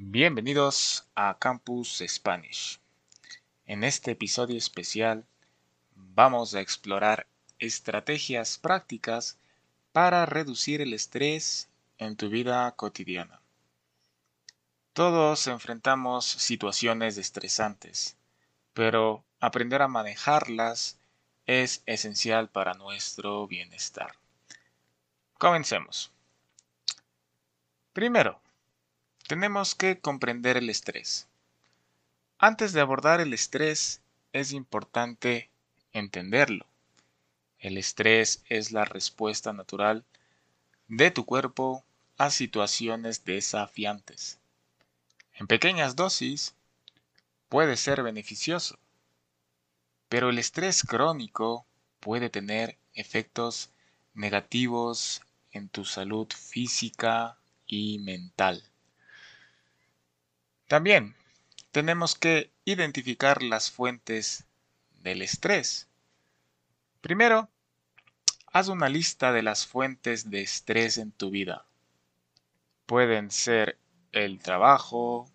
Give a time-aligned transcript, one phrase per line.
[0.00, 2.78] Bienvenidos a Campus Spanish.
[3.66, 5.26] En este episodio especial
[5.96, 7.26] vamos a explorar
[7.58, 9.38] estrategias prácticas
[9.90, 13.40] para reducir el estrés en tu vida cotidiana.
[14.92, 18.16] Todos enfrentamos situaciones estresantes,
[18.74, 20.96] pero aprender a manejarlas
[21.44, 24.12] es esencial para nuestro bienestar.
[25.38, 26.12] Comencemos.
[27.92, 28.40] Primero,
[29.28, 31.28] tenemos que comprender el estrés.
[32.38, 34.00] Antes de abordar el estrés,
[34.32, 35.50] es importante
[35.92, 36.64] entenderlo.
[37.58, 40.02] El estrés es la respuesta natural
[40.88, 41.84] de tu cuerpo
[42.16, 44.38] a situaciones desafiantes.
[45.34, 46.54] En pequeñas dosis
[47.50, 48.78] puede ser beneficioso,
[50.08, 51.66] pero el estrés crónico
[52.00, 53.68] puede tener efectos
[54.14, 55.20] negativos
[55.52, 58.67] en tu salud física y mental.
[60.68, 61.16] También
[61.72, 64.44] tenemos que identificar las fuentes
[65.02, 65.88] del estrés.
[67.00, 67.48] Primero,
[68.52, 71.64] haz una lista de las fuentes de estrés en tu vida.
[72.84, 73.78] Pueden ser
[74.12, 75.30] el trabajo,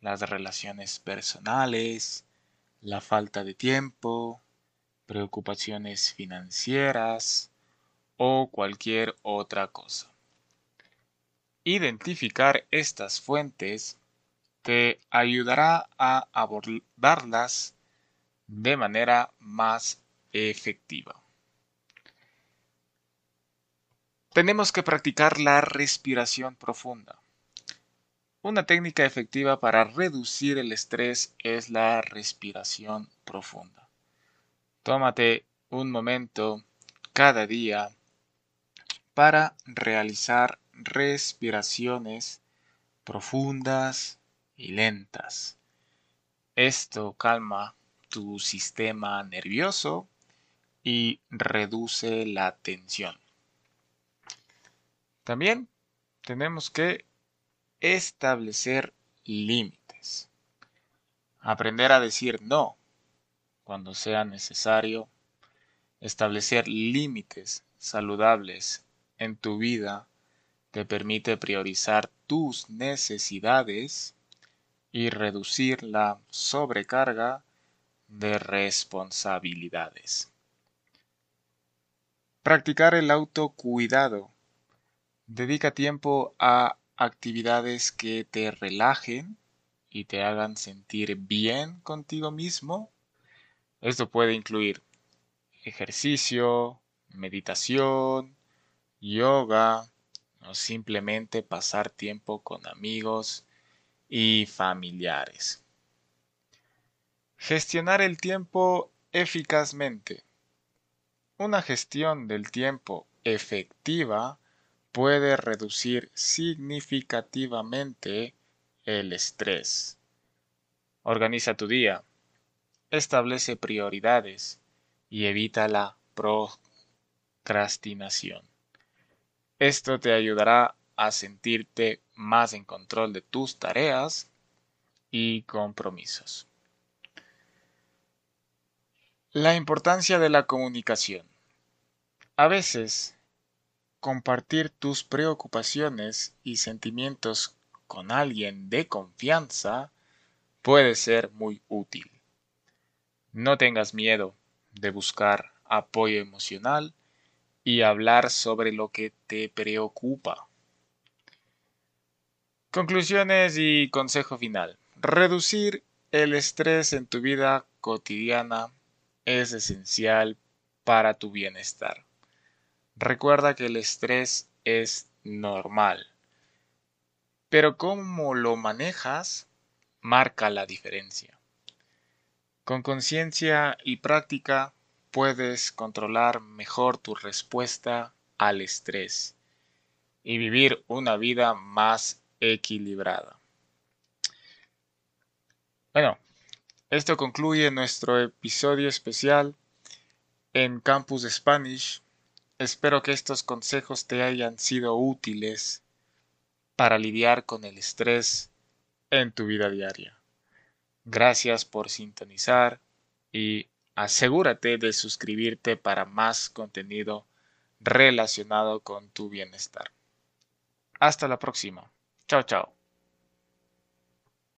[0.00, 2.24] las relaciones personales,
[2.80, 4.42] la falta de tiempo,
[5.06, 7.52] preocupaciones financieras
[8.16, 10.10] o cualquier otra cosa.
[11.62, 13.98] Identificar estas fuentes
[14.64, 17.74] te ayudará a abordarlas
[18.46, 20.00] de manera más
[20.32, 21.22] efectiva.
[24.32, 27.20] Tenemos que practicar la respiración profunda.
[28.40, 33.90] Una técnica efectiva para reducir el estrés es la respiración profunda.
[34.82, 36.64] Tómate un momento
[37.12, 37.90] cada día
[39.12, 42.40] para realizar respiraciones
[43.04, 44.18] profundas
[44.56, 45.56] y lentas.
[46.56, 47.74] Esto calma
[48.08, 50.08] tu sistema nervioso
[50.82, 53.18] y reduce la tensión.
[55.24, 55.68] También
[56.22, 57.04] tenemos que
[57.80, 58.92] establecer
[59.24, 60.28] límites.
[61.40, 62.76] Aprender a decir no
[63.64, 65.08] cuando sea necesario.
[66.00, 68.84] Establecer límites saludables
[69.18, 70.06] en tu vida
[70.70, 74.14] te permite priorizar tus necesidades
[74.94, 77.42] y reducir la sobrecarga
[78.06, 80.30] de responsabilidades.
[82.44, 84.30] Practicar el autocuidado.
[85.26, 89.36] Dedica tiempo a actividades que te relajen
[89.90, 92.92] y te hagan sentir bien contigo mismo.
[93.80, 94.80] Esto puede incluir
[95.64, 98.36] ejercicio, meditación,
[99.00, 99.88] yoga
[100.46, 103.44] o simplemente pasar tiempo con amigos
[104.16, 105.64] y familiares.
[107.36, 110.22] Gestionar el tiempo eficazmente.
[111.36, 114.38] Una gestión del tiempo efectiva
[114.92, 118.34] puede reducir significativamente
[118.84, 119.98] el estrés.
[121.02, 122.04] Organiza tu día,
[122.92, 124.60] establece prioridades
[125.10, 128.48] y evita la procrastinación.
[129.58, 134.30] Esto te ayudará a sentirte más en control de tus tareas
[135.10, 136.46] y compromisos.
[139.32, 141.26] La importancia de la comunicación.
[142.36, 143.16] A veces,
[144.00, 147.56] compartir tus preocupaciones y sentimientos
[147.86, 149.92] con alguien de confianza
[150.62, 152.10] puede ser muy útil.
[153.32, 154.34] No tengas miedo
[154.72, 156.94] de buscar apoyo emocional
[157.64, 160.48] y hablar sobre lo que te preocupa.
[162.74, 164.76] Conclusiones y consejo final.
[164.96, 168.72] Reducir el estrés en tu vida cotidiana
[169.24, 170.36] es esencial
[170.82, 172.04] para tu bienestar.
[172.96, 176.08] Recuerda que el estrés es normal,
[177.48, 179.46] pero cómo lo manejas
[180.00, 181.38] marca la diferencia.
[182.64, 184.72] Con conciencia y práctica
[185.12, 189.36] puedes controlar mejor tu respuesta al estrés
[190.24, 192.20] y vivir una vida más
[192.52, 193.38] equilibrada.
[195.92, 196.18] Bueno,
[196.90, 199.54] esto concluye nuestro episodio especial
[200.52, 202.02] en Campus Spanish.
[202.58, 205.82] Espero que estos consejos te hayan sido útiles
[206.76, 208.50] para lidiar con el estrés
[209.10, 210.18] en tu vida diaria.
[211.04, 212.80] Gracias por sintonizar
[213.32, 217.26] y asegúrate de suscribirte para más contenido
[217.80, 219.92] relacionado con tu bienestar.
[220.98, 221.93] Hasta la próxima.
[222.28, 222.73] Chao, chao.